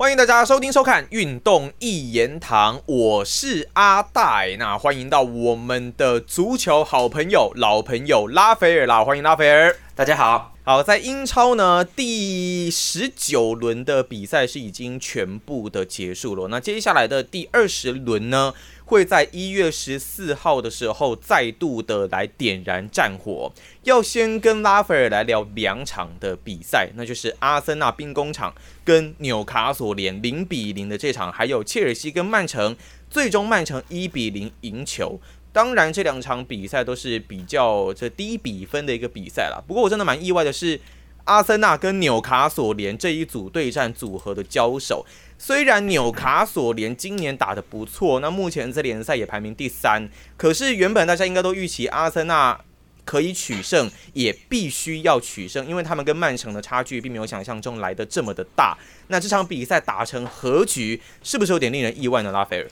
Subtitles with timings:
[0.00, 4.56] 欢迎大家收听收看《运动一言堂》，我是阿戴。
[4.58, 9.04] 那欢迎到我们的足球好朋友、老朋友拉斐尔啦！
[9.04, 10.54] 欢迎拉斐尔，大家好。
[10.62, 16.48] 好，在英超呢，第十九轮的比赛是已经全部的结束了。
[16.48, 18.54] 那接下来的第二十轮呢？
[18.90, 23.52] 会在一月十四号的时候再度的来点燃战火。
[23.84, 28.52] 要先跟拉斐尔来聊两场的比赛，那就是阿森纳兵工厂
[28.84, 32.76] 跟纽卡索联零比零的这场，还有切尔西跟曼城
[33.08, 35.20] 最终曼城一比零赢球。
[35.52, 39.64] 当然，这两场比赛都是比较这低比分的一个比赛了。
[39.68, 40.80] 不过我真的蛮意外的是，
[41.24, 45.06] 阿森纳跟纽卡索联这一组对战组合的交手。
[45.38, 52.60] 虽然纽卡索联今年打得不错，那目前在联赛也排名第三，可是原本大家应该都预期阿森纳
[53.06, 58.76] 可以取胜，也必须要取胜，因为他们跟曼城的差距并没有想象中来的这么的大。
[59.08, 62.30] 那这场比赛打成和局，是不是有点令人意外呢？
[62.30, 62.68] 拉斐尔？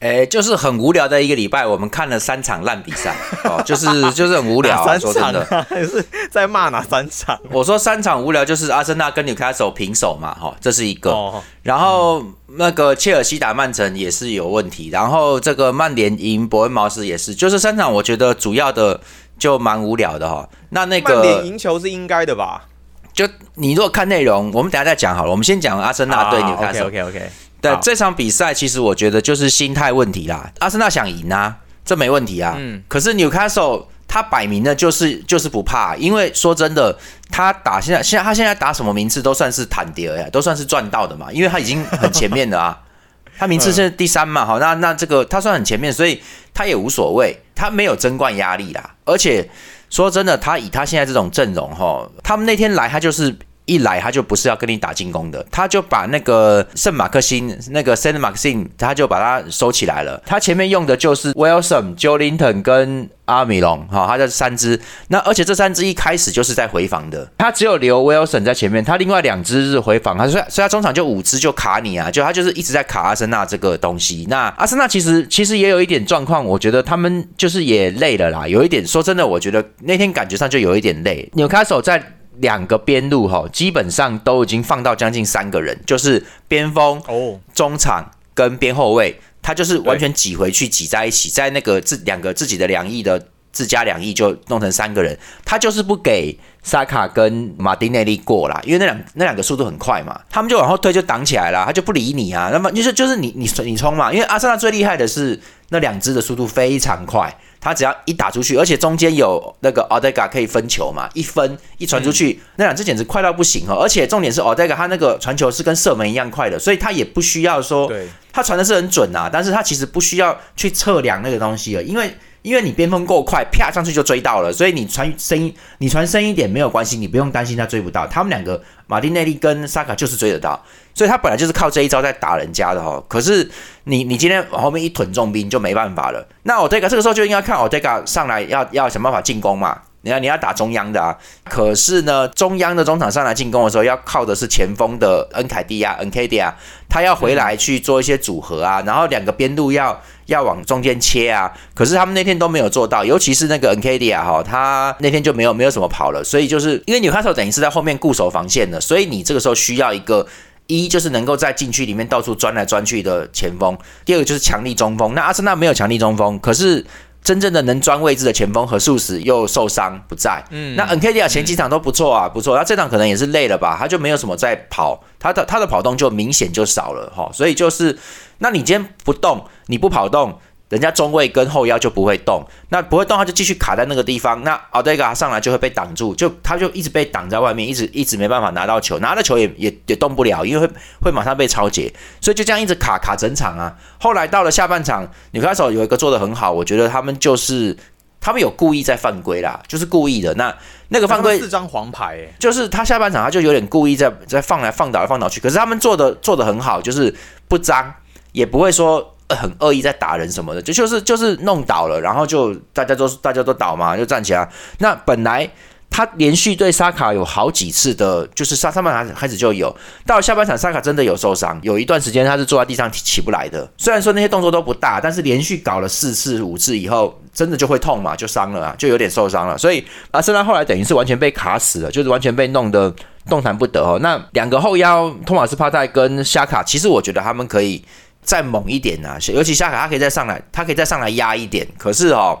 [0.00, 4.98] 哎，就是很无聊的一个礼拜，我们看了三场烂比赛， 哦，就是就是很无聊。
[4.98, 7.36] 说真的，还是在骂哪三场？
[7.50, 11.42] 我说三场无聊，就是阿森纳跟纽卡索平手嘛，哈，这是一个。
[11.62, 19.00] 然后那个切尔西打曼城也是有问题，然后这个曼联赢伯恩茅斯也是，就是三场，我觉得主要的
[19.36, 20.48] 就蛮无聊的哈。
[20.70, 22.66] 那那个曼联赢球是应该的吧？
[23.12, 25.30] 就你如果看内容，我们等下再讲好了。
[25.32, 26.86] 我们先讲阿森纳对纽卡索。
[26.86, 27.30] OK OK OK。
[27.60, 30.50] 对这场比赛，其实我觉得就是心态问题啦。
[30.60, 32.54] 阿森纳想赢啊，这没问题啊。
[32.56, 32.82] 嗯。
[32.86, 36.96] 可是 Newcastle 他摆明了就是就是不怕，因为说真的，
[37.30, 42.80] 他打现在现在他现在打什么名次都算是坦迪尔呀，都算是赚到的嘛，因为他已经很前面了啊。
[43.38, 46.22] 他名次是第三嘛，好，那那这个他算很前面，所以
[46.54, 48.94] 他也无所谓，他没有争冠压力啦。
[49.04, 49.48] 而且
[49.90, 53.36] 说真的，他以他现在这种阵容哈，他们那天来他就是。
[53.68, 60.20] 一来他就不是要跟你打进攻的，他就把那个圣马克辛那个圣马克辛，他就把它收起来了。
[60.24, 64.80] 他前面用的就是 Wilson、Jolinton 跟阿米隆，哈，他这三支。
[65.08, 70.16] 那而且这三支一开始就是在回防的，他只有留 Wilson 在前面，他另外两支是回防。
[70.16, 74.26] 他说，所以他中场就五支就卡你啊，就他就是一直在卡阿森纳这个东西。
[74.30, 81.30] 那阿森纳其实其实也有一点状况，我觉得他们就是也累了啦，有一点说真的，我觉得那天感觉上就有一点累。
[81.34, 82.02] 纽卡索在。
[82.40, 107.36] 两个边路哈，基本上都已经放到将近三个人，就是边锋、哦，中场跟边后卫，他就是完全挤回去，挤在一起，在那个自两个自己的两翼的自家两翼就弄成三个人，他就是不给萨卡跟马丁内利过啦，因为那两那两个速度很快嘛，他们就往后推就挡起来了，他就不理你啊，那么就是就是你你你冲嘛，因为阿森纳最厉害的是那两支的速度非常快。
[107.60, 113.76] 他只要一打出去，而且中间有那个奥德加可以分球嘛，一分一传出去，那两只简直快到不行哦！
[113.82, 117.92] 而且重点是奥德加他那个传球是跟射门一样快的，所以他也不需要说，
[118.32, 122.12] 他传的是很准啊，但是他其实不需要去测量那个东西了，因为。
[122.48, 128.06] 因为你边锋够快，啪上去就追到了，所以你传深，你传深一点没有关系，你不用担心他追不到。
[128.06, 130.58] 他们两个马丁内利跟萨卡就是追得到，
[130.94, 133.02] 所以他本来就是靠这一招在打人家的哈。
[133.06, 133.50] 可是
[133.84, 136.26] 你你今天往后面一屯重兵就没办法了。
[136.44, 139.82] 那奥德加这个时候就应该看奥德加上来要要想办法进攻嘛。
[140.02, 146.54] 你看你要打中央的啊，可是呢，中央的中场上来进攻的时候，要靠的是前锋的恩凯蒂亚、恩凯蒂亚，
[146.88, 160.26] 他要回来去做一些组合啊，然后两个边路要要往中间切啊，可是他们那天都没有做到，尤其是那个 Nkadia 哈，他那天就没有没有什么跑了，所以就是因为纽卡索等于是在后面固守防线的，所以你这个时候需要一个
[160.66, 165.14] 一就是能够在禁区里面到处钻来钻去的前锋，第二个就是强力中锋。
[165.14, 166.84] 那阿森纳没有强力中锋，可是。
[167.22, 177.98] 真正的能钻位置的前锋和素死又受伤不在，嗯，那 n k d a 前几场都不错啊，不错，那这场可能也是累了吧，他就没有什么在跑，他的他的跑动就明显就少了哈，所以就是，
[178.38, 180.38] 那你今天不动，你不跑动。
[180.68, 184.44] 人家中卫跟后腰就不会动，那不会动，他就继续卡在那个地方。
[184.44, 191.90] 那奥德加上来就会被挡住，就他就一直被挡在外面，一直一直没办法拿到球，拿了球也也也动不了，因为会会马上被超解，
[192.20, 193.74] 所以就这样一直卡卡整场啊。
[193.98, 197.74] 后来到了下半场，纽卡手有一个做的很好，我觉得他们就是
[198.20, 200.34] 他们有故意在犯规啦，就是故意的。
[200.34, 200.54] 那
[200.88, 207.14] 那个犯规四张黄牌，就是他下半场他就有点故意在在放来放倒来放倒去，可是他们做的做的很好，就是
[207.48, 207.94] 不脏，
[208.32, 209.14] 也不会说。
[209.36, 214.48] 很恶意在打人什么的，就就是就是弄倒了，然后就大家都大家都倒嘛，就站起来。
[214.78, 215.48] 那本来
[215.90, 219.74] 他连续对沙卡有好几次的，就是上上半场开始就有，
[220.06, 223.68] 到了下半场沙卡真的有受伤，有一段时间他是坐在地上起不来的。
[223.76, 229.58] 虽然说那些动作都不大，但是连续搞了四次五次以后，真的就会痛嘛，就伤了啊，就有点受伤了。
[229.58, 232.94] 所以阿森纳后来等于是完全被卡死了，就是完全被弄得。
[233.28, 233.98] 动弹不得哦。
[234.00, 237.84] 那两个后腰托马斯帕泰跟夏卡，其实我觉得他们可以
[238.28, 241.66] 再猛一点啊，尤其下海他可以再上来，他可以再上来压一点。
[241.78, 242.38] 可是哦，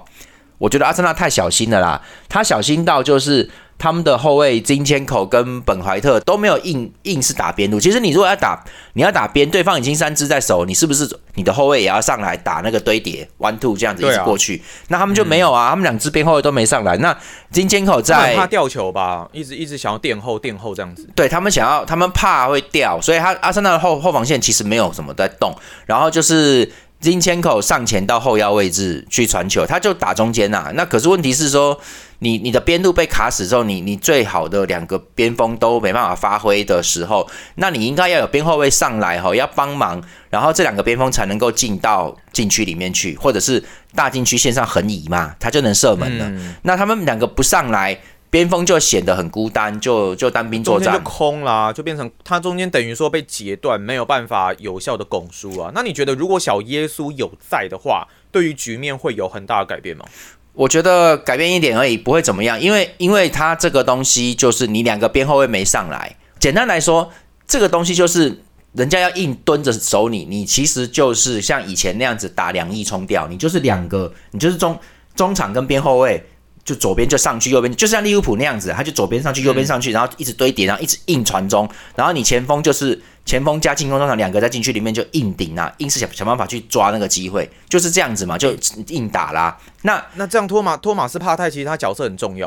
[0.58, 1.98] 我觉得阿森纳太小心了啦，
[2.28, 3.50] 他小心到就是。
[3.78, 7.78] 他们的后卫金千口跟本怀特都没有硬硬是打边路。
[7.78, 8.62] 其实你如果要打，
[8.94, 14.60] 你要打边，对方已经三支在手，你是不是你的后卫也要上来打那个堆叠 one two 这样子一直过去？
[14.88, 16.96] 那他们就没有啊，他们两支边后卫都没上来。
[16.96, 17.16] 那
[17.52, 21.08] 金千口在怕掉球吧，一直一直想要垫后垫后这样子。
[21.14, 25.54] 对他们想要，他们怕会掉，所以他阿森纳的后后防线其实没有什么在动，
[25.86, 26.68] 然后就是。
[27.00, 30.72] 金千口上前到后腰位置去传球，他就打中间呐。
[30.74, 31.78] 那可是问题是说，
[32.18, 43.62] 你你的边路被卡死之后，你你最好的两个边锋都没办法发挥的时候，那你应该要有边后卫上来哈，要帮忙，然后这两个边锋才能够进到禁区里面去，或者是
[43.94, 46.28] 大禁区线上横移嘛，他就能射门了。
[46.62, 47.98] 那他们两个不上来。
[48.30, 55.72] 边锋就显得很孤单，就就单兵作战，就空啦，就变成他中间等于说被截断，没有办法有效的拱输啊。
[55.74, 60.04] 那你觉得如果小耶稣有在的话，对于局面会有很大的改变吗？
[60.52, 67.10] 我觉得改变一点而已，不会怎么样，因为因为他这个东西就是你两个边后卫没上来，简单来说，
[67.46, 68.42] 这个东西就是
[68.72, 74.78] 人家要硬蹲着守你，你其实就是像以前那样子打两翼冲掉，你就是两个，你就是中
[75.14, 76.22] 中场跟边后卫。
[76.68, 81.66] 就左边就上去，右边就像利物浦那样子，他就左边上去，右边上去，然后一直堆叠，然后一直硬传中，
[81.96, 88.54] 然后你前锋就是前锋加进攻中场两个在禁区里面就硬顶啊，硬是想想办法去抓那个机会，就是这样子嘛，就
[88.88, 89.56] 硬打啦。
[89.80, 92.46] 那那这样托马托马斯帕泰其实他角色很重要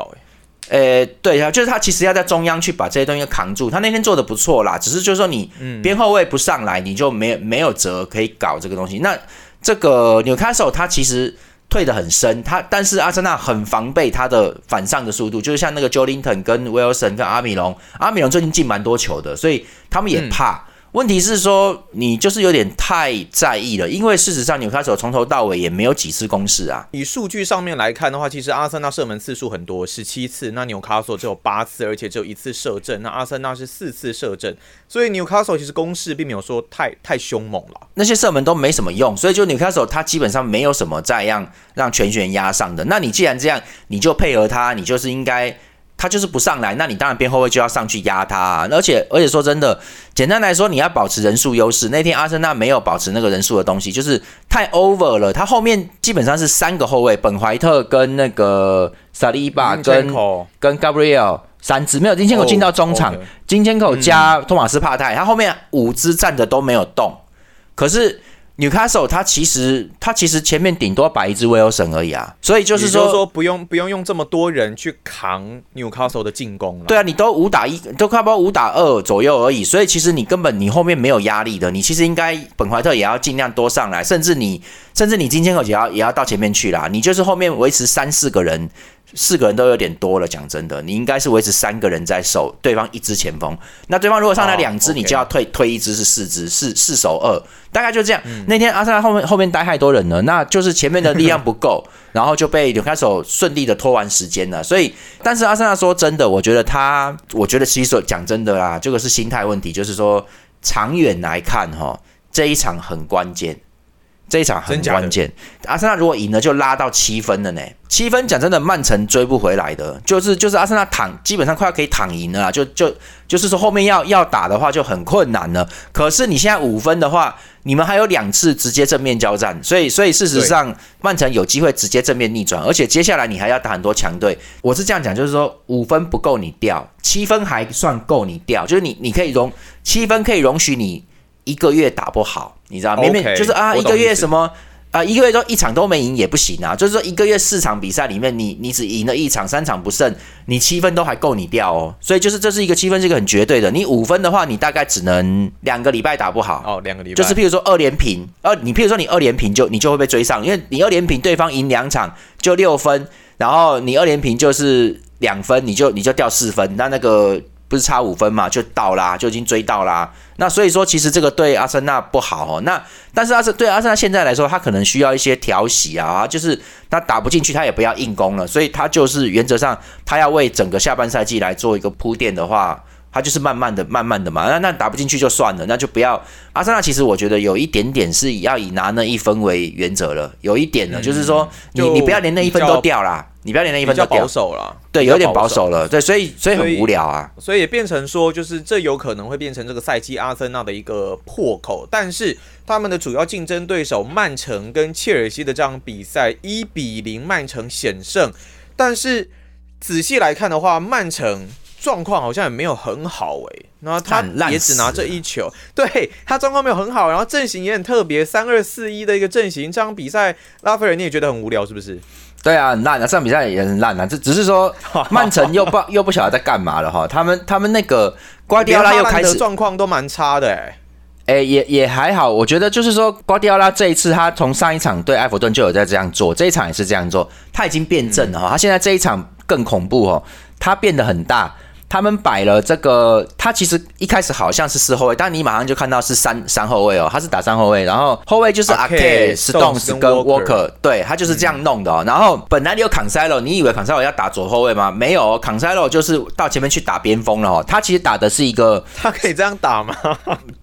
[0.68, 5.50] 诶，呃，对啊，就是他其实要在中央去把这些东西扛住，他那天做的不错啦，只是就是说你
[5.82, 9.00] 边后卫不上来，你就没没有辙可以搞这个东西。
[9.00, 9.18] 那
[9.60, 11.36] 这个纽卡索他其实。
[11.72, 20.62] 退得很深，他但是阿森纳很防备他的反上的速度，就是像那个 Jolinton 跟 Wilson 跟阿米隆，阿米隆最近进蛮多球的，所以他们也怕。
[20.92, 26.86] 问题是说，你就是有点太在意了，因为事实上纽卡斯尔从头到尾也没有几次攻势啊。
[26.90, 33.00] 以数据上面来看的话，其实阿森纳射门次数很多，十七次，那纽卡斯尔只有八次，而且只有一次射正。
[33.00, 34.54] 那阿森纳是四次射正，
[34.86, 37.88] 所以纽卡斯尔其实攻势并没有说太太凶猛了。
[37.94, 42.84] 那些射门都没什么用，所以就纽卡斯尔他基本上没有什么再让让全选压上的。
[42.84, 45.58] 那你既然这样，你就配合他，你就是应该。
[46.02, 48.36] 他就是不上来，那你当然边后卫就要上去压他。
[48.36, 49.78] 啊而且而且说真的，
[50.16, 51.90] 简单来说，你要保持人数优势。
[51.90, 55.32] 那天阿森纳没有保持那个人数的东西，就是太 over 了。
[55.32, 60.12] 他后面基本上是三个后卫，本怀特跟那个萨利巴跟
[60.58, 63.14] 跟 Gabriel 三支，没有金千口进到中场，
[63.46, 67.16] 金千口加托马斯帕泰，他后面五支站着都没有动，
[67.76, 68.20] 可是。
[68.58, 76.84] Newcastle 他其实他其实前面顶多摆一支 Wilson 而已啊，所以就是说说不用不用用这么多人去扛 Newcastle 的进攻了。
[76.84, 84.62] 对啊，你都五打一，都差不多五打二左右而已，所以其实你根本你后面没有压力的，你其实应该本怀特也要尽量多上来，甚至你
[84.94, 88.68] 甚至你金千口也要也要到前面去啦，你就是后面维持三四个人。
[89.14, 93.56] 四个人都有点多了，讲真的，你应该是维持三个人在守对方一支前锋。
[93.88, 98.22] 那对方如果上来两支，你就要退退一支是四支，四四守二，大概就这样。
[98.46, 104.62] 那天阿森纳后面后面待太多人了，那就是前面的力量不够， 然后就被纽卡手顺利的拖完时间了。
[104.62, 110.26] 所以，但是阿森纳说真的，我觉得他，我觉得其实讲真的啦，这个是心态问题，就是说
[110.62, 112.00] 长远来看哈，
[112.30, 113.58] 这一场很关键。
[114.32, 115.30] 这一场很关键，
[115.66, 117.60] 阿森纳如果赢了，就拉到七分了呢。
[117.86, 122.90] 七分讲真的，曼城追不回来的，就是就是阿森纳躺，基本上快要可以躺赢了，就就
[123.28, 125.68] 就是说后面要要打的话就很困难了。
[125.92, 134.38] 可是你现在五分的话，你们还有两次直接正面交战，所以所以事实上曼城有机会直接正面逆转，而且接下来你还要打很多强队。
[134.62, 141.04] 我是这样讲，就是说五分不够你掉，七分还算够你掉，就是你你可以容七分可以容许你。
[141.44, 144.50] 一个月打不好，你知道，明明就是啊，一个月什么
[144.92, 146.76] 啊，一个月都一场都没赢也不行啊。
[146.76, 150.14] 就是说，一个月四场比赛里面，你你只赢了一场，三场不胜，
[150.46, 151.94] 你七分都还够你掉哦。
[152.00, 153.70] 所以就是这是一个七分，是一个很绝对的。
[153.70, 163.08] 你五分的话，你大概只能两个礼拜打不好哦，两个礼拜就是譬如说二连平，二你譬如说你二连平就你就会被追上，因为你二连平对方赢两场就六分，
[163.38, 167.40] 然后你二连平就是两分，你就你就掉四分，那那个。
[167.72, 170.12] 不是差五分嘛，就到啦，就已经追到啦。
[170.36, 172.60] 那所以说，其实这个对阿森纳不好哦。
[172.66, 172.78] 那
[173.14, 176.60] 但是阿森对阿森纳现在来说，他可能需要一些调息啊，就是
[176.90, 178.46] 他打不进去，他也不要硬攻了。
[178.46, 184.50] 所以他就是原则上，他要为整个下半赛季来做一个铺垫的话，他就是慢慢的、慢慢的嘛。
[184.50, 186.22] 那那打不进去就算了，那就不要。
[186.52, 193.26] 阿森纳其实我觉得有一点点是要以拿那一分为原则了，有一点呢，就是说你你不要连那一分都掉啦。
[193.44, 201.84] 你不要连那一分都保守了，对，有点保守了，对，所以所以很无聊啊，所以也变成说，就是这有可能会变成这个赛季阿森纳的一个破口。
[201.90, 208.32] 但是他们的主要竞争对手曼城跟切尔西的这场比赛一比零，曼城险胜。
[208.76, 209.28] 但是
[209.80, 211.48] 仔细来看的话，曼城
[211.80, 214.22] 状况好像也没有很好诶，那他
[214.52, 221.98] 也只拿这一球，对他状况没有很好，然后阵型也很特别，三二四一的一个阵型，这场比赛拉斐尔你也觉得很无聊是不是？
[222.42, 223.06] 对啊，很烂啊！
[223.06, 224.74] 这场比赛也很烂啊，这只是说
[225.10, 227.06] 曼城又不 又不晓得在干嘛了哈。
[227.06, 228.14] 他们他们那个
[228.46, 230.76] 瓜迪奥拉又开始状况都蛮差的哎，
[231.26, 238.48] 欸也也还好，我觉得就是说瓜迪奥拉这一次他从上一场对埃弗顿就有在这样做，这一场也是这样做，他已经变正了哈。
[238.50, 240.22] 他现在这一场更恐怖哦，
[240.58, 241.54] 他变得很大。
[241.92, 252.02] 他们摆了这个，他其实一开始好像是四后卫，但你马上就看到是三三后卫哦，他是打三后卫，然后后卫就是阿 K、Stones 跟 Walker，对他就是这样弄的哦。
[252.06, 254.90] 然后本来你有 Cancelo，你以为 Cancelo 要打左后卫吗？
[254.90, 257.64] 没有，Cancelo 就是到前面去打边锋了哦。
[257.68, 259.94] 他其实打的是一个，他可以这样打吗？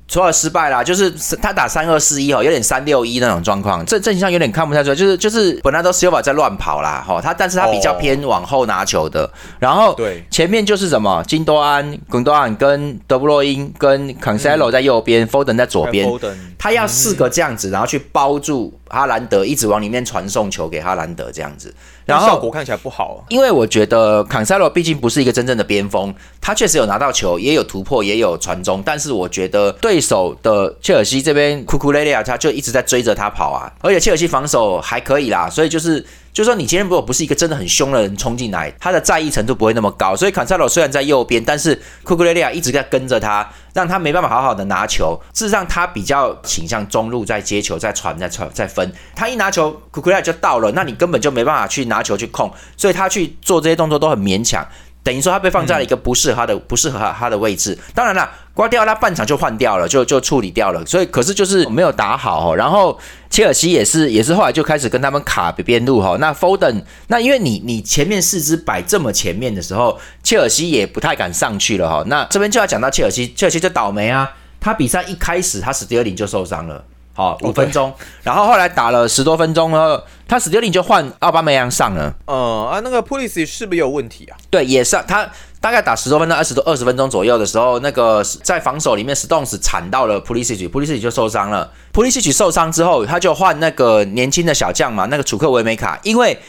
[0.10, 10.26] 除了失败啦，就是他打三二四一哦，有点三六一那种状况，这阵型上有点看不太出来，就是就是本来都 Silva 在乱跑啦，哈，他但是他比较偏往后拿球的，然后对。
[10.32, 16.10] 前面就是什么金多安、滚多安跟德布洛因跟 Cancelo 在右边，Foden 在左边，
[16.58, 21.72] 他要四个这样子，然后去包住哈兰德，一直往里面传送球给哈兰德这样子。
[22.10, 36.06] 然后效果看起来不好，因为我觉得坎塞罗毕竟不是一个真正的边锋，他确实有拿到球，也有突破，也有传中，但是我觉得对手的切尔西这边库库雷利亚他就一直在追着他跑啊，而且切尔西防守还可以啦，所以就是。
[36.40, 40.16] 就说你今天如果不是一个真的很凶的人冲进来，他的在意程度不会那么高。
[40.16, 45.20] 所以坎塞罗虽然在右边，但是库库雷利亚一直在跟着他，让他没办法好好的拿球。
[45.34, 48.90] 事实上，他比较倾向中路在接球、在传、在传、在分。
[49.14, 54.66] 他一拿球，库库雷亚就到了，那你根本就没办法去拿球去控，所以他去做这些动作都很勉强。
[55.02, 57.78] 等于说他被放在了一个不适合他的、不适合他的位置。
[57.94, 58.30] 当然了，
[58.60, 60.86] 瓜迪奥拉半场就换掉了，就就处理掉了。
[60.86, 62.54] 所以可是就是没有打好哦。
[62.54, 63.00] 然后
[63.30, 66.18] 切尔西也是也是后来就开始跟他们卡边边路哈。
[66.20, 72.04] 那 Foden 那因为你你前面四肢摆这么前面的时候，切尔西也不太敢上去了哈。
[72.08, 74.30] 那这边就要讲到切尔西，切尔西就倒霉啊。
[74.60, 76.84] 他比赛一开始他史蒂尔林就受伤了。
[77.20, 82.14] 好，五分钟，然后后来打了十多分钟了，他史蒂林就换奥巴梅扬上了。
[82.28, 84.38] 呃啊，那个 Police 是不是有问题啊？
[84.50, 91.70] 对，也是他大概打十多分钟，二十多二十分钟左右的时候，那个在防守里面，Stones 铲到了 Police，Police 就受伤了。
[91.94, 96.40] Police 受伤之后，他就换那个年轻的小将嘛，那个楚克维梅卡，因为。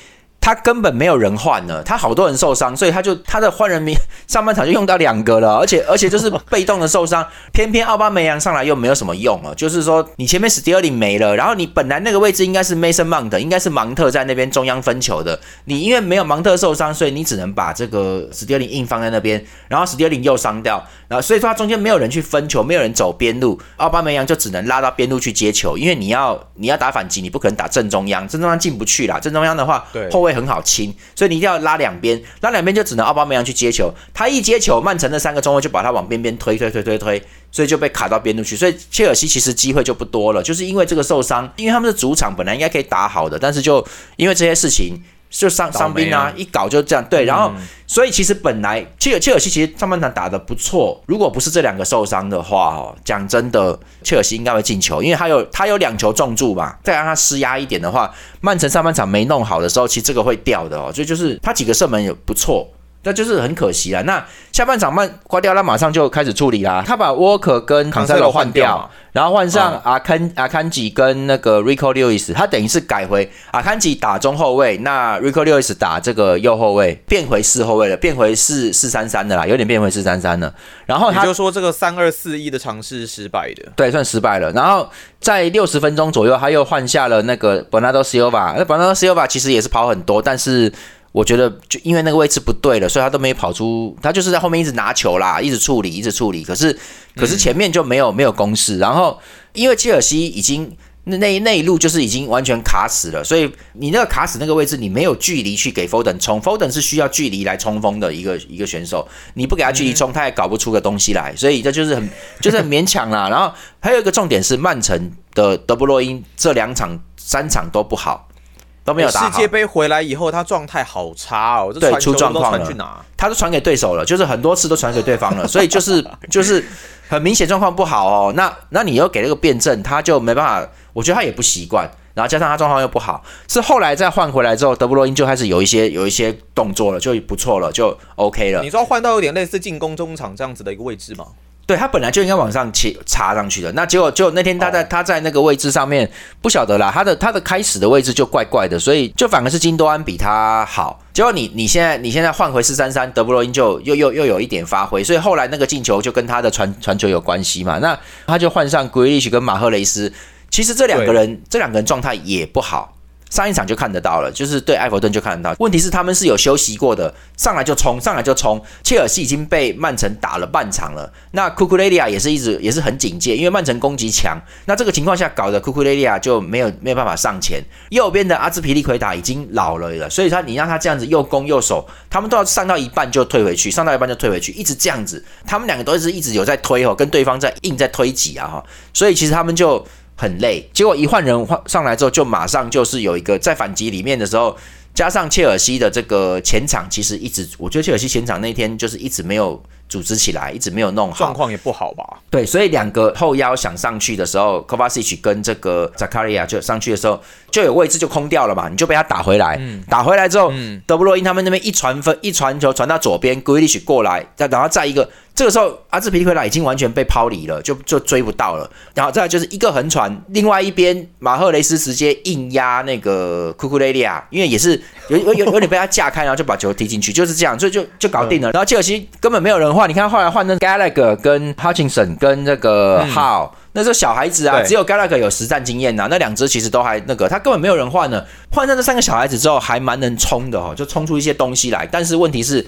[0.40, 3.94] 他根本没有人换了，他好多人受伤，所以他就他的换人名
[4.26, 30.29] 上半场就用到两个了，而且而且就是被动的受伤， 偏偏奥巴梅扬上来又没有什么用了，就是说你前面史蒂尔林没了，然后你本来那个位置应该是 Mason Mount，应该是芒特在那边中央分球的，你因为没有芒特受伤，所以你只能把这个史蒂尔林硬放在那边，然后史蒂尔林又伤掉，然后所以说他中间没有人去分球，没有人走边路，奥巴梅扬就只能拉到边路去接球，因为你要你要打反击，你不可能打正中央，正中央进不去啦，正中央的话后卫。
[30.30, 33.92] 会很好清，所以你一定要拉两边，拉两边就只能奥巴梅扬去接球。
[34.14, 38.56] 他一接球，曼城的三个中卫就把他往边边推推推推推，所以就被卡到边路去。
[38.56, 43.84] 所以切尔西其实机会就不多了，就是因为这个受伤，因为他们的主场本来应该可以打好的，但是就
[44.16, 45.02] 因为这些事情。
[45.30, 47.04] 就伤伤兵啊，一搞就这样。
[47.08, 47.52] 对，然后
[47.86, 60.92] 所以其实本来切尔切尔西其实上半场打的不错，如果不是这两个受伤的话哦，讲真的，切尔西应该会进球，因为他有他有两球中柱嘛，再让他施压一点的话，曼城上半场没弄好的时候，其实这个会掉的哦。
[60.92, 62.68] 所以就是他几个射门也不错。
[63.02, 64.02] 那就是很可惜啦。
[64.02, 80.52] 那下半场曼瓜迪奥拉马上就开始处理啦，他把沃克跟康塞罗换掉，然后换上阿坎阿坎吉跟那个 Rico Lewis，他等于是改回阿坎吉打中后卫，那 Rico Lewis 打这个右后卫，变回四后卫了，变回四四三三的啦，有点变回四三三了。
[80.84, 84.50] 然后他就说这个三二四一的尝试失败的，对，算失败了。
[84.52, 84.88] 然后
[85.20, 90.70] 在六十分钟左右，他又换下了那个 Bernardo Silva，那 Bernardo Silva 其实也是跑很多，但是。
[91.12, 96.44] 我觉得就因为那个位置不对了，所以他都没跑出，他就是在后面一直拿球啦，一直处理，一直处理。
[96.44, 96.78] 可是，
[97.16, 98.78] 可是前面就没有没有攻势。
[98.78, 99.18] 然后，
[99.52, 111.34] 因为切尔西已经那那那一路就是已经完全卡死了，所以你那个卡死那个位置，你没有距离去给 Foden 冲，Foden 是需要距离来冲锋的一个一个选手，你不给他距离冲，他也搞不出个东西来。
[111.34, 112.08] 所以这就是很
[112.40, 113.28] 就是很勉强啦。
[113.28, 118.28] 然后还有一个重点是，曼城的德布洛因这两场三场都不好。
[118.84, 121.72] 都没有打世界杯回来以后，他状态好差哦。
[121.72, 123.04] 对，出状况了。
[123.16, 126.64] 他都传给对手了，就是很多次都传给对方了，所以就是就是
[127.08, 128.32] 很明显状况不好哦。
[128.34, 130.68] 那那你又给了个辩证，他就没办法。
[130.92, 138.60] 我觉得他也不习惯，然后加上他状况又不好，是后来再换回来之后，德布罗因就开始有一些有一些动作了，就不错了，就 OK 了。
[138.62, 141.26] 你说换到有点类似进攻中场这样子的一个位置吗？
[141.66, 146.10] 对他本来就应该往上切插上去的，那结果就那天他在他在那个位置上面
[146.42, 151.00] 不晓得啦，他的他的开始的位置就怪怪的，所以就反而是金多安比他好。
[151.12, 157.78] 结果你你现在你现在换回四三三，德布罗因就又又又有一点发挥，所以后来那个进球就跟他的传传球有关系嘛。
[157.78, 160.12] 那他就换上格里奇跟马赫雷斯，
[160.50, 162.96] 其实这两个人这两个人状态也不好。
[163.30, 165.56] 上一场就看得到了，就是对埃弗顿就看得到。
[165.58, 168.60] 问题是他们是有休息过的，上来就冲，上来就冲。
[168.82, 174.36] 切尔西已经被曼城打了半场了，那库库雷利亚也是一直也是很警戒，因为曼城攻击强。
[174.66, 177.62] 那这个情况下搞得库库雷利亚就没有没有办法上前。
[177.90, 185.24] 右边的阿兹皮利奎塔已经老了了，所以他你让他这样子又攻又守，他们都要上到一半就退回去，上到一半就退回去，一直这样子。
[185.46, 189.86] 他们两个都是一直有在推哦，跟对方在硬在推挤啊哈，所以其实他们就。
[190.20, 194.54] 很累，结果一换人换上来之后，就马上就是有一个在反击里面的时候，
[194.92, 199.58] 加上切尔西的这个前场，其实一直我觉得切尔西前场那天就是一直没有
[199.88, 202.04] 组织起来，一直没有弄好，状况也不好吧？
[202.28, 207.18] 对，所以两个后腰想上去的时候 v a c i 跟这个 Zakaria 就上去的时候，
[207.50, 215.08] 就有位置就空掉了嘛，你就被他打回来，嗯打回来之后，嗯德布洛因他们那边一传分一传球传到左边 g r e e l i s h 过来，再然后再一个。
[215.34, 218.70] 这个时候，阿兹皮利奎拉已经完全被抛离了，就就追不到了。
[218.94, 228.50] 然后再就是一个横传，另外一边马赫雷斯直接硬压那个库库雷利亚，因为也是有有有有点被他架开，然后就把球踢进去，就是这样，所以就就搞定了。
[228.50, 238.22] 然后切尔西根本没有人换，你看后来换那 Gallagher 跟 Hutchinson 跟那个 How，那时候小孩子啊，只有 Gallagher 有实战经验呐，那两只其实都还那个，他根本没有人换呢。
[238.52, 241.88] 换上这三个小孩子之后，还蛮能冲的哦，就冲出一些东西来。
[241.90, 242.66] 但是问题是。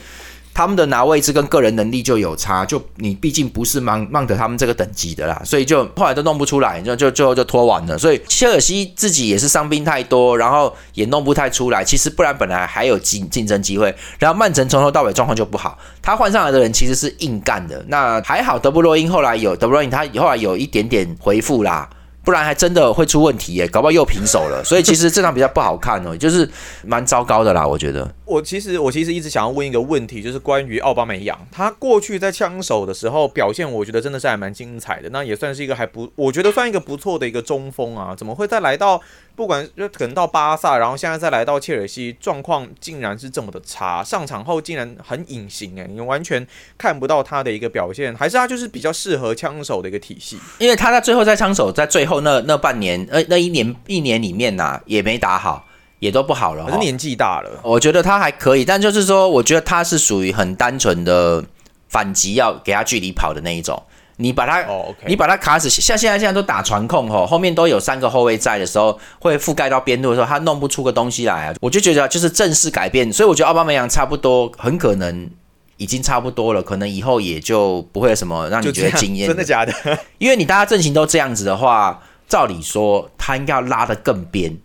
[0.54, 7.96] 他们的拿位置跟个人能力就有差，就你毕竟不是曼曼德他们这个等级的啦，所以就后来都弄不出来，就就最后就拖完了。
[7.96, 11.82] 所以切尔西自己也是伤兵太多，然后也弄不太出来。
[11.82, 15.78] 其实不然本来还有竞竞争机会，然后曼城从头到尾状况就不好。
[16.02, 21.88] 他换上来的人其实是硬干的，那还好德布罗因后来有德布罗因，他后来有一点点回复啦。
[22.24, 24.62] 不然还真的会出问题耶，搞不好又平手了。
[24.64, 26.48] 所以其实这场比较不好看哦，就是
[26.84, 28.08] 蛮糟糕的啦，我觉得。
[28.32, 39.00] 我其实我其实一直想要问一个问题，就是关于奥巴梅扬，他过去在枪手的时候表现，我觉得真的是还蛮精彩的，那也算是一个还不，我觉得算一个不错的一个中锋啊，怎么会再来到？
[39.34, 44.04] 不管就可能到巴萨，然后现在再来到切尔西，状况竟然是这么的差。
[44.04, 50.38] 上场后竟然很隐形诶，你完全看不到他的一个表现，还是他就是比较适合枪手的一个体系？
[50.58, 55.66] 因为他在最后在枪手在最后那那半年呃那一年一年里面呐，也没打好，
[56.02, 56.66] 也都不好了。
[56.66, 61.44] 可是年纪大了，我觉得他还可以，但就是说，我觉得他是属于很单纯的
[61.88, 63.80] 反击，要给他距离跑的那一种。
[64.16, 64.64] 你把它，
[65.06, 71.54] 你把他卡死，像现在现在都打传控吼，后面都有三个后卫在的时候，会覆盖到边路的时候，他弄不出个东西来啊。
[71.60, 75.30] 我就觉得就是正式改变，所以我觉得奥巴梅扬差不多，很可能
[75.76, 79.28] 已经差不多了，可能以后也就不会有什么让你觉得惊艳。
[79.28, 79.72] 真的假的？
[80.18, 84.56] 因为你大家阵型都这样子的话，照理说他应该要拉得更边。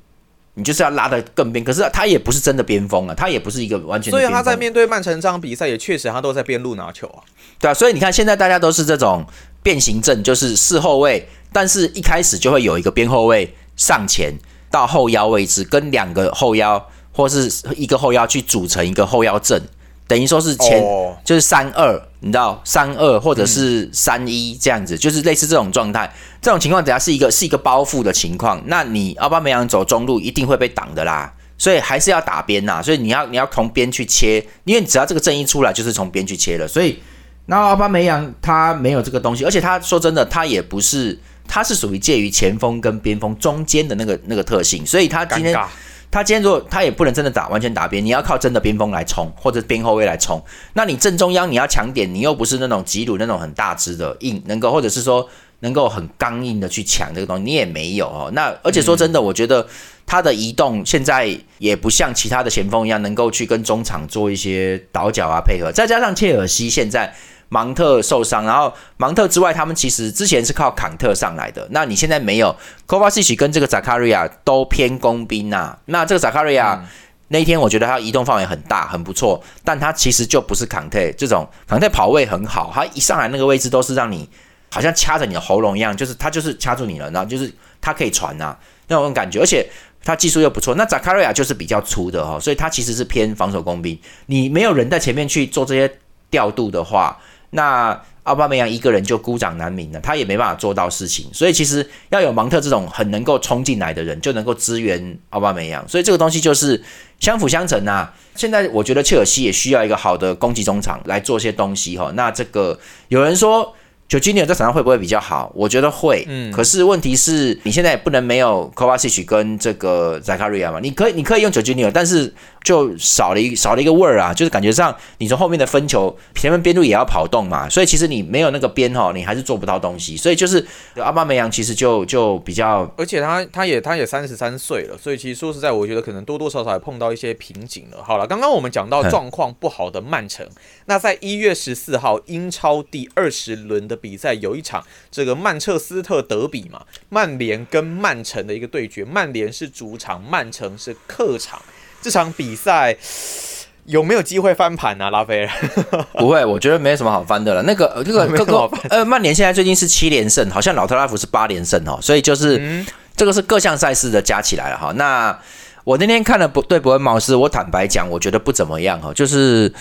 [0.58, 4.10] 你就是要拉的更边，可是他也不是真的边锋啊，他也不是一个完全。
[4.10, 7.22] 所以他在面对曼城这场比赛，也确实他都在边路拿球啊。
[7.60, 9.24] 对啊，所以你看现在大家都是这种
[9.62, 14.34] 变形阵，就是四后卫，但是一开始就会有一个边后卫上前
[14.72, 19.62] 到后腰位置，跟两个后腰或是一个后腰去组成一个后腰阵。
[20.08, 20.82] 等于说是前
[21.26, 26.10] 就是三二，你知道三二或者是三一这样子，就是类似这种状态。
[26.42, 32.82] 这种情况底下是一个是一个包覆的情况，那你奥巴梅扬走中路一定会被挡的啦，所以还是要打边呐。
[32.82, 36.66] 所以你要你要从边去切，因为只要这个正一出来就是从边去切了。
[36.66, 37.00] 所以
[37.48, 45.54] 那奥巴梅扬他没有这个东西，而且他说真的，他也不是，他是属于介于前锋跟边锋中间的那个那个特性，所以他今天。
[46.18, 50.44] 他今天如果他也不能真的打完全打边，你要靠真的边锋来冲，或者边后卫来冲。
[50.74, 58.32] 那你正中央你要抢点，你又不是那种吉鲁那种很大只的硬，能够或者是说能够很刚硬的去抢这个东西，你也没有哦。
[58.34, 59.68] 那而且说真的，我觉得
[60.08, 65.72] 他的移动现在也不像其他的前锋一样，能够去跟中场做一些倒脚啊配合。
[65.72, 67.14] 再加上切尔西现在。
[67.50, 71.66] 芒特受伤，然后芒特之外，他们其实之前是靠坎特上来的。
[71.72, 72.54] 那你现在没有
[72.86, 75.78] k o v a c i 跟这个 Zakaria 都偏工兵啊。
[75.86, 76.78] 那这个 Zakaria
[77.30, 79.42] 那一天，我觉得他移动范围很大，很不错。
[79.64, 84.30] 但他其实就不是坎特这种，坎特跑位很好，他一上来那个位置都是让你
[84.70, 88.58] 好像掐着你的喉咙一样，就是他就是掐住你了，然后就是他可以传呐
[88.88, 89.66] 那种感觉，而且
[90.04, 90.76] 他技术又不错。
[90.76, 93.98] 那 Zakaria 就是比较粗的哈，所以他其实是偏防守工兵。
[94.26, 95.90] 你没有人在前面去做这些
[96.30, 97.18] 调度的话。
[97.58, 101.26] 那奥巴梅扬一个人就孤掌难鸣了，他也没办法做到事情。
[101.34, 105.86] 所以其实要有芒特这种很能够冲进来的人，就能够支援奥巴梅扬。
[105.90, 106.82] 所以这个东西就是
[107.20, 108.10] 相辅相成呐。
[108.36, 112.12] 现在我觉得切尔西也需要一个好的攻击中场来做些东西哈。
[112.14, 113.76] 那这个有人说。
[114.08, 115.52] 九吉尼尔在场上会不会比较好？
[115.54, 116.24] 我觉得会。
[116.30, 120.80] 嗯，可是问题是你现在也不能没有 Kovacic 跟这个 Zakaria 嘛？
[120.80, 130.16] 你可以，你可以用九吉尼尔，但是就少了一少了一个味儿啊，就是感觉上你从后面的分球前面边路也要跑动嘛，所以其实你没有那个边哈，你还是做不到东西。
[130.16, 130.66] 所以就是
[130.96, 138.02] 阿巴梅扬其实就就比较，而且他他也他也三十三岁了，所以其实说实在，我觉得可能多多少少也碰到一些瓶颈了。
[138.02, 140.48] 好了，刚刚我们讲到状况不好的曼城，
[140.86, 143.97] 那在一月十四号英超第二十轮的。
[143.98, 151.62] 比赛有一场这个曼彻斯特德比嘛，曼联跟曼城的一个对决，曼联是主场，曼城是客场。
[152.00, 152.96] 这场比赛
[153.86, 155.10] 有没有机会翻盘呢？
[155.10, 155.52] 拉菲尔
[156.14, 157.64] 不会，我觉得没什么好翻的了。
[157.64, 164.94] 那个这个 这个呃，曼联现在最近是七连胜，好像老特拉福是八连胜哦，所以就是这个是各项赛事的加起来了哈。
[164.96, 165.38] 那
[165.84, 169.74] 我那天看了不对伯恩茅斯，我坦白讲，我觉得不怎么样哈，就是。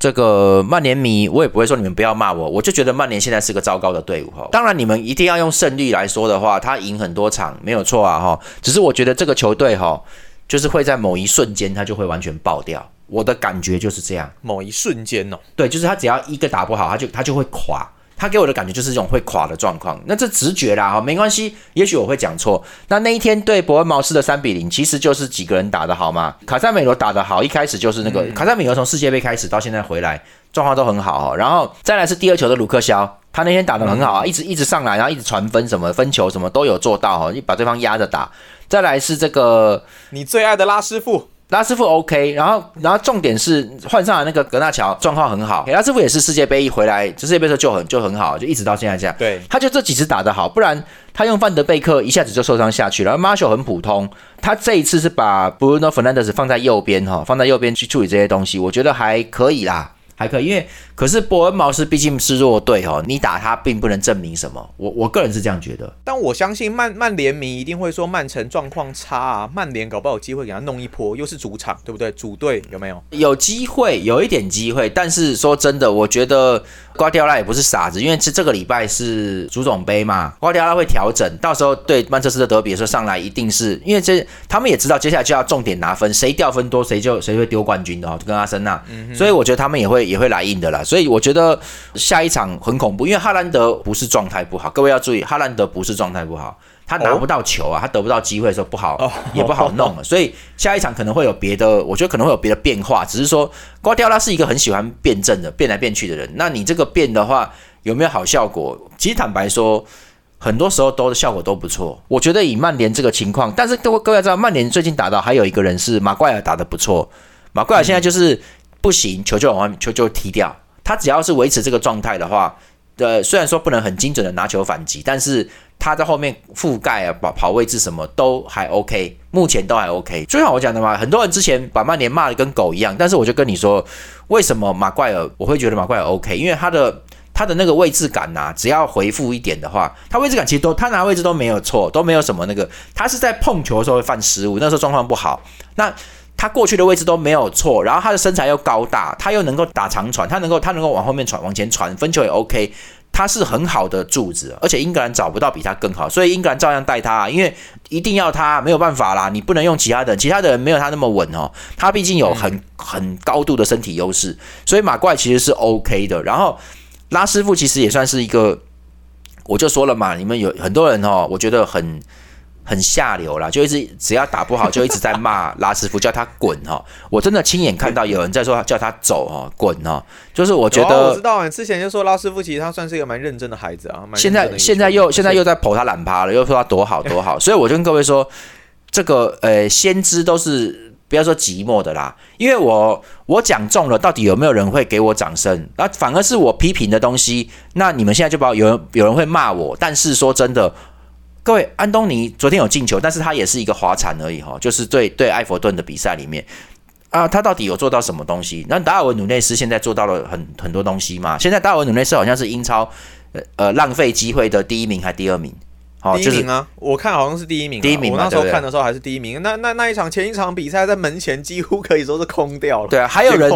[0.00, 4.48] 这个曼联迷，我也不会说你们不要骂我，我就觉得曼联现在是个糟糕的队伍哈。
[4.50, 8.40] 当然，你们一定要用胜率来说的话，他赢很多场没有错啊哈。
[8.62, 10.02] 只是我觉得这个球队哈，
[10.48, 14.32] 就是会在某一瞬间他就会完全爆掉，我的感觉就是这样。
[14.40, 17.86] 某一瞬间哦，对，就是他只要一个打不好，他就他就会垮。
[18.20, 22.62] 他给我的感觉就是这种会垮的状况，那这直觉啦哈，没关系，也许我会讲错。
[22.88, 26.36] 那那一天对伯恩茅斯的三比零，其实就是几个人打的好嘛？
[26.44, 31.32] 卡塞美罗打的好，一开始就是那个卡塞美罗从世界杯开始到现在回来，状况都很好。
[31.32, 38.30] 哦然后再来是第二球的卢克肖，他那天打的很好啊，一直一直上来，然后一直传分什么分球什么都有做到哈，把对方压着打。
[38.68, 41.30] 再来是这个你最爱的拉师傅。
[41.50, 49.14] 拉师傅 OK，然后然后重点是换上了那个格纳乔状况很好，拉师傅也是世界杯一回来，就世界杯时候就很就很好，就一直到现在这样。
[49.18, 50.82] 对，他就这几次打得好，不然
[51.12, 53.18] 他用范德贝克一下子就受伤下去了。
[53.18, 54.08] 马修很普通，
[54.40, 59.92] 他这一次是把 Bruno Fernandes 放在右边哈，放在右边去处理这些东西，我觉得还可以啦。
[60.20, 64.74] 还可以，因为可是伯恩茅斯毕竟是弱队哦，你打他并不能证明什么。
[64.76, 72.12] 我我个人是这样觉得，但我相信曼曼联迷一定会说曼城状况差啊，曼联搞不好有机会给他弄一波，又是主场，对不对？
[72.12, 73.02] 主队有没有？
[73.12, 76.62] 有机会，有一点机会，但是说真的，我觉得。
[76.96, 88.82] 瓜迪奥拉也不是傻子，因为是这个礼拜是足总杯嘛，瓜迪奥拉会调整，到时候对曼彻斯特德比的时候上来，一定是因为这他们也知道接下来就要重点拿分，谁掉分多谁就谁会丢冠军的哦，就跟阿森纳，
[89.14, 91.58] 所以我觉得他们也会也会来硬的啦，所以我觉得
[91.94, 96.58] 下一场很恐怖，因为哈兰德不是状态不好，各位要注意，哈兰德不是状态不好。
[96.90, 98.98] 他拿不到球啊，他得不到机会的时候不好，
[99.32, 103.04] 也不好弄了，所以下一场可能会有别的，我觉得可能会有别的变化。
[103.04, 103.48] 只是说
[103.80, 106.28] 瓜迪奥拉是一个很喜欢辩证的，变来变去的人。
[106.34, 107.48] 那你这个变的话
[107.84, 108.76] 有没有好效果？
[108.98, 109.84] 其实坦白说，
[110.36, 112.02] 很多时候都效果都不错。
[112.08, 117.08] 我觉得以曼联这个情况，但是各位各位知道，曼联最近打到还有一个人是马怪尔打的不错，
[117.52, 118.42] 马怪尔现在就是
[118.80, 120.52] 不行，球就往外球就踢掉。
[120.82, 122.56] 他只要是维持这个状态的话，
[122.96, 125.48] 呃，虽然说不能很精准的拿球反击，但是。
[125.80, 130.24] 他在后面覆盖啊，跑跑位置什么都还 OK，目前都还 OK。
[130.26, 133.84] 就像我讲的嘛，很多人之前把曼联骂的跟狗一样，但是我就跟你说，
[134.28, 136.36] 为什么马怪尔我会觉得马怪尔 OK？
[136.36, 142.68] 因为他的他的那个位置感呐，只要回复一点的话，他位置感其实都他拿位置都没有错，都没有什么那个。
[142.94, 145.40] 他是在碰球的时候会犯失误，那时候状况不好。
[145.76, 145.90] 那
[146.36, 152.70] 他过去的位置都没有错，然后他的身材又高大，他又能够打长传，他能够他能够往后面传往前传，分球也 OK。
[153.12, 157.54] 他是很好的柱子，而且英格兰找不到比他更好，所以英格兰照样带他，因为
[157.88, 166.22] 一定要他，没有办法啦，你不能用其他的，其他的人没有他那么稳哦，他毕竟有很很高度的身体优势，所以马怪其实是 OK 的。
[166.22, 166.58] 然后
[167.10, 168.58] 拉师傅其实也算是一个，
[169.44, 172.00] 我就说了嘛，你们有很多人哦，我觉得很。
[172.70, 176.80] 很下流啦，就一直只要打不好， 就一直在骂拉师傅，叫他滚哈！
[177.10, 180.00] 我真的亲眼看到有人在说叫他走哦，滚哦！
[180.32, 184.04] 就是我觉得我知道，之前就说拉师傅其实他算是一个蛮认真的孩子啊。
[184.14, 188.24] 现在现在又现在又在捧他懒趴了，又说他多好多好，所以我就跟各位说，
[188.92, 195.68] 这个呃先知都是不要说寂寞的啦，因为我我讲中了，到底有没有人会给我掌声？
[195.76, 200.72] 那反而是我批评的东西，那你们现在就把有人有人会骂我，但是说真的。
[201.50, 206.46] 各位，安东尼昨天有进球，但是他也是一个滑铲而已哈，就是对对埃弗顿的比赛里面
[207.08, 208.64] 啊，他到底有做到什么东西？
[208.68, 211.36] 那达尔文努内斯现在做到了很很多东西嘛？
[211.36, 212.88] 现在达尔文努内斯好像是英超
[213.32, 215.52] 呃呃浪费机会的第一名还第二名，
[215.98, 217.80] 好，第一名啊，我看好像是第一名。
[217.80, 219.42] 第一名，我那时候看的时候还是第一名。
[219.42, 222.88] 那那那一场前一场比赛在门前几乎可以说是空掉了。
[222.88, 223.50] 对啊，还有人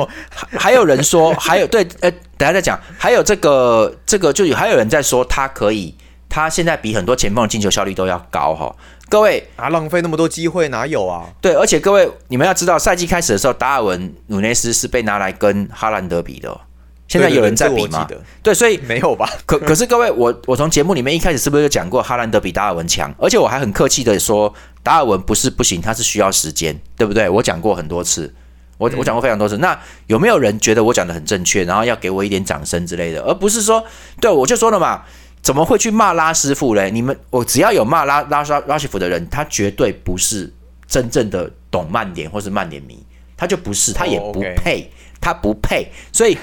[0.58, 2.76] 还有人说，还有对，呃，等下再讲。
[2.98, 5.94] 还有这个这个，就有还有人在说，他可以，
[6.34, 8.74] 他现在比很多前锋的进球效率都要高哈。
[9.08, 11.26] 各位啊，浪费那么多机会哪有啊？
[11.40, 16.60] 对，而且各位你们要知道，赛季开始的时候，达尔文努内斯是被拿来跟哈兰德比的。
[17.06, 18.08] 现在有人在比吗？
[18.42, 19.30] 对，所以没有吧？
[19.46, 23.14] 可可是各位，我我从节目里面一开始是不是就讲过哈兰德比达尔文强？
[23.16, 27.28] 而且我还很客气的说，达尔文不是不行，他是需要时间，对不对？
[27.28, 28.34] 我讲过很多次，
[28.78, 29.58] 我我讲过非常多次。
[29.58, 33.22] 那有没有人觉得我讲的很正确，然后要给我一点掌声之类的？
[33.22, 33.84] 而不是说，
[34.20, 35.02] 对我就说了嘛，
[35.44, 36.90] 怎么会去骂拉师傅嘞？
[36.90, 40.52] 你们我只要有骂拉拉拉拉师傅的人，他绝对不是
[40.88, 43.04] 真正的懂曼联或是曼联迷，
[43.36, 46.36] 他就不是，他也不配，他不配，所以。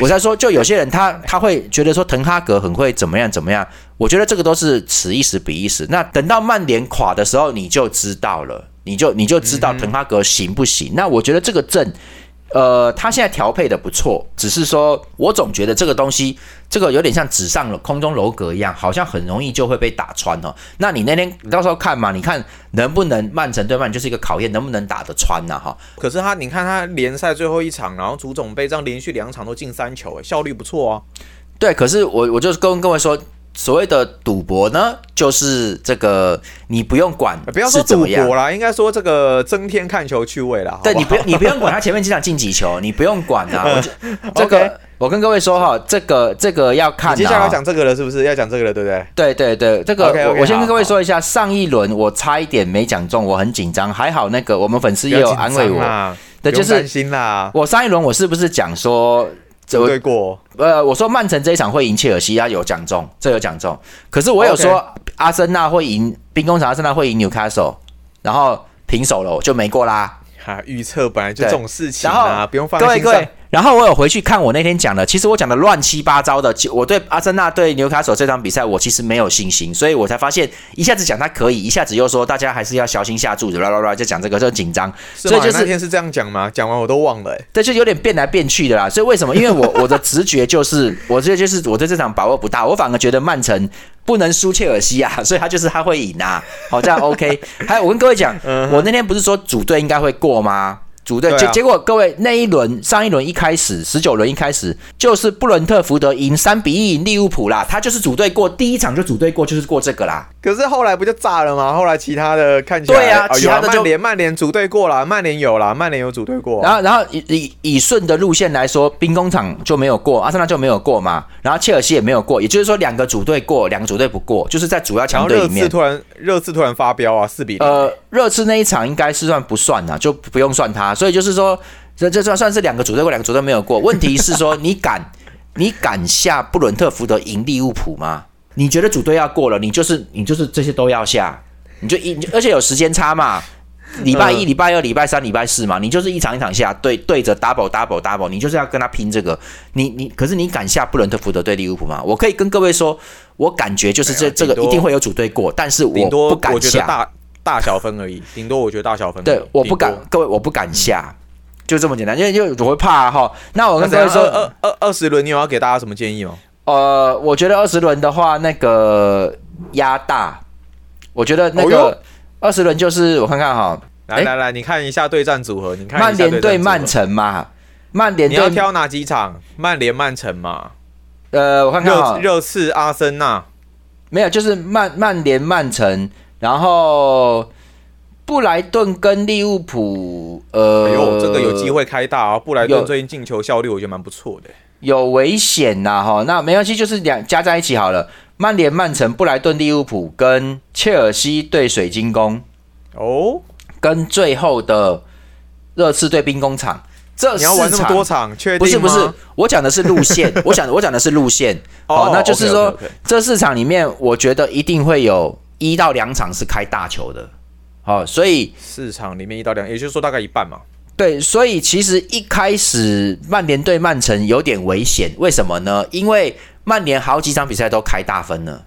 [0.00, 3.64] 我在说， 就有些人他他会觉得说滕哈格很会怎么样怎么样，
[3.96, 5.86] 我觉得这个都是此一时彼一时。
[5.88, 10.92] 那等到曼联垮的时候，你就知道了，你就你就知道滕哈格行不行。
[10.96, 11.92] 那我觉得这个阵。
[12.50, 16.38] 呃，他现在调配的不错，只是说我总觉得这个东西，
[16.70, 20.54] 这个有点像纸上空中楼阁一样，好像很容易就会被打穿哦。
[20.78, 25.58] 那你那天你到时候看嘛，你看能不能曼城对曼就是一个考验，能不能打得穿呢？
[25.58, 25.76] 哈。
[25.96, 31.02] 可是他，你看他联赛最后一场，然后足总杯这样连续两场都进三球，哎，效率不错哦。
[31.58, 33.18] 对，可是我我就是跟各位说。
[33.56, 36.38] 所谓的赌博呢，就是这个
[36.68, 40.78] 你不用管，不要说赌博啦，应该说这个增添看球趣味啦。
[40.84, 43.82] 对你不用，你不用管他前面几场进几球，你不用管啊。
[44.36, 47.16] 这个我跟各位说哈，这个这个要看。
[47.16, 48.74] 接下来要讲这个了，是不是要讲这个了？
[48.74, 49.06] 对不对？
[49.14, 56.86] 对对对，这个我我先跟各位说一下，上一轮我差一点没讲中，我很紧张，还好那个我们粉丝也有安慰我，对，就是。
[57.54, 59.26] 我上一轮我是不是讲说？
[59.66, 63.76] 组队过，呃，我说曼城这一场会赢切尔西，他有讲中，这有讲中。
[64.10, 64.84] 可是我有说
[65.16, 67.76] 阿森纳会赢兵工厂，阿森纳会赢纽卡索，
[68.22, 70.18] 然后平手了，我就没过啦。
[70.44, 73.26] 哈，预测本来就这种事情啊，不用放心上。
[73.56, 76.54] 然后我有回去看我那天讲的，其实我讲的乱七八糟的。
[76.70, 84.92] 我对阿森纳对纽卡索这场比赛，我其实没有信心，所以我才发现一下子讲他可以，一下子又说大家还是要小心下注，啦啦啦，就讲这个就紧张。
[85.14, 86.50] 所以就是那天是这样讲吗？
[86.52, 88.90] 讲完我都忘了，对，就有点变来变去的啦。
[88.90, 89.34] 所以为什么？
[89.34, 93.70] 因为我我的直觉就是，我这就是我对这场把握不大，我反而觉得曼城
[94.04, 96.44] 不能输切尔西啊，所以他就是他会赢啊。
[96.68, 97.40] 好，这样 OK。
[97.66, 98.36] 还有我跟各位讲，
[98.70, 100.80] 我那天不是说组队应该会过吗？
[101.06, 110.28] 组队结结果，各位那一轮上一轮一开始十九轮一开始就是布伦特福德赢三比一赢利物浦啦，他就是组队过第一场就组队过，就是过这个啦。
[110.42, 111.72] 可是后来不就炸了吗？
[111.72, 116.60] 后来其他的看起来对啊，其他的曼联曼联组队过了，曼联有了，曼联有组队过。
[116.60, 121.24] 然后然后以以以顺的路线来说，兵工厂就没有过，阿森纳就没有过嘛。
[121.40, 125.62] 然后切尔西也没有过，也就是说两个组队过，两个组队不过，就是在主要强队里面。
[125.62, 127.68] 热刺突然热刺突然发飙啊，四比零。
[127.68, 130.95] 呃，热刺那一场应该是算不算啊，就不用算他。
[130.96, 131.56] 所以就是说。
[131.98, 133.78] 这这算算是两个组队过，两个组队没有过。
[133.78, 135.12] 问题是说，你敢
[135.56, 138.26] 你敢下布伦特福德赢利物浦吗？
[138.52, 141.42] 你觉得组队要过了，你就是你就是这些都要下，
[141.80, 143.42] 你就一而且有时间差嘛，
[144.02, 149.38] 礼拜一、礼拜二、礼拜三、礼拜四嘛，你就是一场一场下对对着 double double double，你就是要跟他拼这个。
[149.72, 152.02] 你你可是你敢下布伦特福德对利物浦吗？
[152.04, 152.98] 我可以跟各位说，
[153.38, 157.08] 我感觉就是这这个一定会有组队过，但是我不敢下
[157.46, 161.14] 大大小分而已，顶多我觉得大小分对，我不敢，各位我不敢下。
[161.64, 163.30] 就这么简单，因为就我会怕哈。
[163.54, 166.34] 那我跟各位说，二二二十轮，你有要给大家什么建议吗？
[166.64, 169.34] 呃，我觉得二十轮的话，那个
[169.72, 170.40] 压大，
[171.12, 172.00] 我觉得那个
[172.40, 173.80] 二十轮就是我看看哈。
[174.06, 177.46] 来来来，你看一下对战组合，你看曼联对曼城嘛？
[177.90, 179.40] 曼联你要挑哪几场？
[179.56, 180.70] 曼联曼城嘛？
[181.30, 183.44] 呃，我看看哈，热刺阿森纳
[184.10, 187.50] 没有，就是曼曼联曼城，然后。
[188.28, 192.36] 布莱顿跟利物浦，呃，呦，这个有机会开大啊！
[192.36, 196.24] 布莱顿最近进球效率我觉得蛮不错的，有危险呐哈。
[196.26, 198.10] 那没关系，就是两加在一起好了。
[198.36, 202.42] 曼联、曼城、布莱顿、利物浦跟切尔西对水晶宫，
[202.96, 203.42] 哦，
[203.78, 205.04] 跟最后的
[205.76, 206.82] 热刺对兵工厂，
[207.16, 211.56] 这你要玩那么多场，确定不是不是，我讲的是路线， 我想我讲的是路线。
[211.86, 217.28] 哦，那就是说这四场里面，我觉得一定会有一到两场是开大球的。
[217.82, 220.58] 好，所以四场里面一到两，也就是说大概一半嘛。
[220.96, 225.86] 对，所以其实一开始曼联对曼城有点危险，为什么呢？
[225.92, 228.64] 因为曼联好几场比赛都开大分了，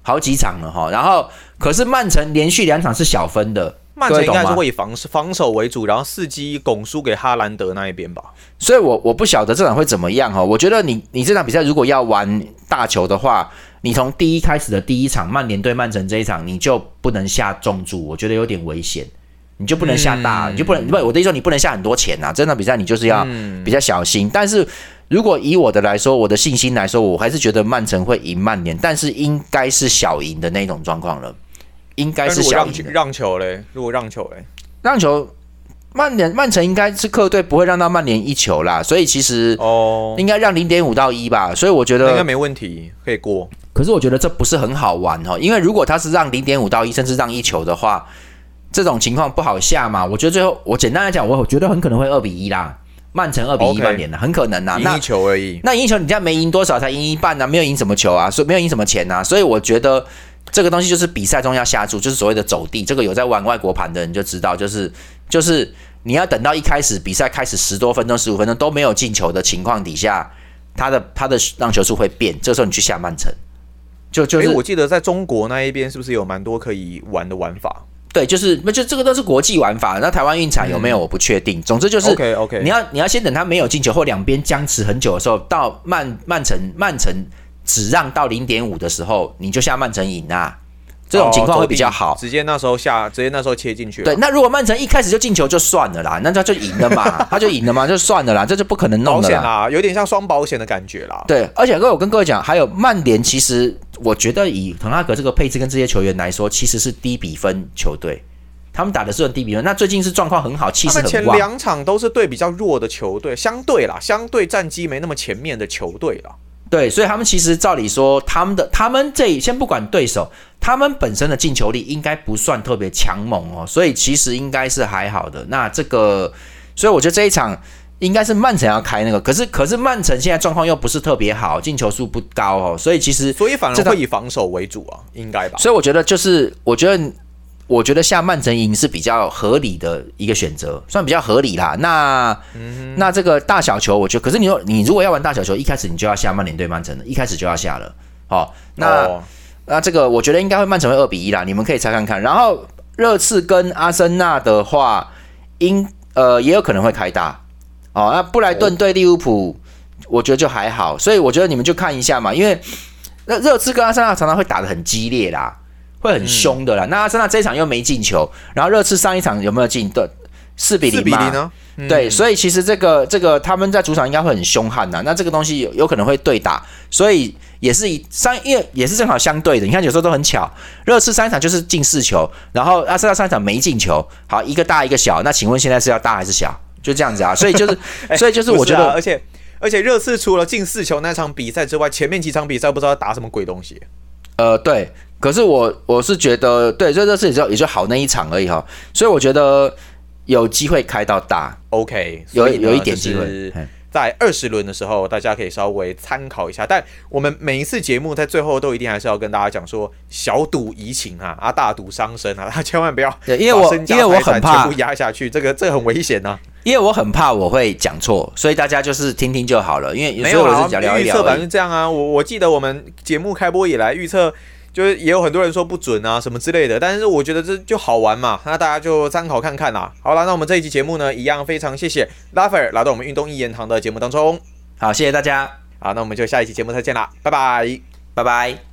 [0.00, 0.88] 好几场了哈。
[0.90, 8.22] 然后可是曼城连续两场是小分的，曼城应该是会以防防守为主，然后伺机拱输给哈兰德那一边吧。
[8.58, 10.42] 所以我我不晓得这场会怎么样哈。
[10.42, 13.52] 我觉得你你这场比赛如果要玩大球的话。
[13.82, 19.06] 你从第一开始的第一场曼联对曼城这一场，你就不能下重注，我觉得有点危险。
[19.56, 22.32] 你就不能下大，你就不能不，我的意思说你不能下很多钱呐。
[22.34, 23.26] 这场比赛你就是要
[23.62, 24.30] 比较小心。
[24.32, 24.66] 但是
[25.08, 31.34] 如果以我的来说，我的信心来说，我还是觉得曼城会赢曼联，但是应该是小赢的那种状况了。
[31.96, 32.84] 应该是小赢。
[32.90, 33.62] 让球嘞？
[33.74, 34.42] 如果让球嘞？
[34.80, 35.28] 让球，
[35.92, 38.82] 曼联曼城应该是客队不会让到曼联一球啦。
[38.82, 41.54] 所以其实哦，应该让零点五到一吧。
[41.54, 43.50] 所以我觉得应该没问题，可以过。
[43.72, 48.06] 可是我觉得这不是很好玩哦，因为如果他是让零点五到一，甚至让一球的话。
[48.72, 50.06] 这种情况不好下嘛？
[50.06, 52.78] 我觉得最后我简单来讲，我觉得很可能会二比一啦，
[53.10, 54.78] 曼城二比一曼联的，很可能呐。
[54.78, 55.58] 赢一球而已。
[55.64, 57.44] 那赢球，你家没赢多少，才赢一半呢？
[57.48, 59.24] 没有赢什么球啊，所以没有赢什么钱呐。
[59.24, 60.06] 所以我觉得
[60.52, 62.84] 这个东西就是比赛中要下注，就是所谓的走地。
[62.84, 64.92] 这个有在玩外国盘的人就知道，就是
[65.28, 70.30] 就是你要等到一开始比赛开始十多分钟、十五分钟都没有进球的情况底下，
[70.76, 72.38] 他的他的让球数会变。
[72.40, 73.32] 这时候你去下曼城，
[74.10, 77.84] 就就是我记得在中国那一边是不是有蛮多可以玩的玩法？
[78.12, 80.00] 对，就是那就这个都是国际玩法。
[80.02, 80.98] 那台湾运产有没有？
[80.98, 81.62] 我不确定。
[81.62, 82.60] 总之就是，OK OK。
[82.62, 87.14] 你要你要先等他没有进球或两边僵持很久的时候，到曼曼城曼城
[87.64, 90.58] 只让到零点五的时候，你就下曼城赢啊。
[91.10, 92.16] 这种情况会比较好。
[92.18, 94.02] 直接那时候下，直接那时候切进去。
[94.04, 99.68] 对，那如果曼城一开始就进球就算了啦，那他就赢了嘛， 他就赢了嘛，就算了啦，这就不可能弄的啦。
[99.68, 101.24] 有点像双保险的感觉啦。
[101.26, 108.22] 对，而且各位，我跟各位讲，还有曼联，其实我觉得以滕哈格这个配置跟这些球员来说，其实是低比分球队。
[108.72, 111.10] 他们打的是很低比分，那最近是状况很好，气势很旺。
[111.10, 116.30] 前两场都是对比较弱的球队，相对啦，相对战绩没那么前面的球队了。
[116.70, 120.30] 对，所以他们其实照理说，他们的他们这先不管对手，
[120.60, 125.44] 他们本身的进球力应该不算特别强猛哦，所以其实应该是还好的。
[125.48, 126.32] 那这个，
[126.76, 127.60] 所以我觉得这一场
[127.98, 135.58] 应该是曼城要开那个，可是可是曼城现在状况又不是特别好，进球数不高哦，所以其实所以反而会以防守为主啊，应该吧？
[135.58, 137.12] 所以我觉得就是我觉得。
[137.70, 141.76] 我觉得下曼城赢是比较合理的一个选择，算比较合理啦。
[141.78, 142.36] 那
[142.96, 147.94] 那这个大小球，我觉得，可是你说你如果要玩大小球，一开始你就要下曼联对曼城的，一开始就要下了。
[148.26, 149.08] 好，那
[149.66, 152.20] 那这个我觉得应该会曼城会二比一啦，你们可以猜看看。
[152.20, 155.12] 然后热刺跟阿森纳的话，
[155.58, 157.40] 应呃也有可能会开大。
[157.92, 159.56] 哦，那布莱顿对利物浦，
[160.08, 160.98] 我觉得就还好。
[160.98, 162.60] 所以我觉得你们就看一下嘛，因为
[163.26, 165.56] 那热刺跟阿森纳常常会打的很激烈啦。
[166.00, 166.84] 会很凶的啦。
[166.86, 169.88] 那阿森纳这一场又没进球，然后热刺上一场有没有进？
[169.90, 170.08] 对，
[170.56, 171.52] 四比零嘛。
[171.88, 175.02] 对，所以其实这个这个他们在主场应该会很凶悍的。
[175.02, 179.64] 那这个东西有有可能会对打，所以也是以三，因为也是正好相对的。
[179.64, 180.50] 你看有时候都很巧，
[180.84, 184.06] 热刺上一场就是进四球，然后阿森纳上一场没进球。
[184.26, 185.22] 好，一个大一个小。
[185.22, 186.54] 那请问现在是要大还是小？
[186.82, 187.34] 就这样子啊。
[187.34, 187.78] 所以就是，
[188.18, 189.22] 所以就是我觉得，而且
[189.58, 193.80] 而且热刺除了进四球那场比赛之外，前面几场比赛不知道打什么鬼东西。
[194.36, 194.92] 呃，对。
[195.20, 199.72] 可是我我是觉得，对，这这次也就也就好那一场而已哈，所以我觉得
[200.24, 203.52] 有机会开到大，OK，有有一点机会，
[203.90, 206.64] 在二十轮的时候，大家可以稍微参考一下。
[206.64, 216.38] 但我们每一次节目在最后都一定还是要跟大家讲说，小赌怡情啊，啊大赌伤身啊，他 千万不要，因为我因为我很怕全部压下去，这个这个很危险呐。
[216.62, 219.94] 因为我很怕我会讲错，所以大家就是听听就好了。
[219.94, 220.66] 因为没有啊，
[220.98, 224.32] 预测版是这样啊，我我记得我们节目开播以来预测。
[224.72, 229.92] 就是也有很多人说不准啊什么之类的，但是我觉得这就好玩嘛，那大家就参考看看啦。
[230.02, 234.38] 好了，那我们这一期节目呢，一样非常谢谢拉斐尔来到我们运动一言堂的节目当中。
[234.78, 235.50] 好，谢谢大家。
[235.78, 237.80] 好，那我们就下一期节目再见啦，拜拜，
[238.14, 238.69] 拜拜。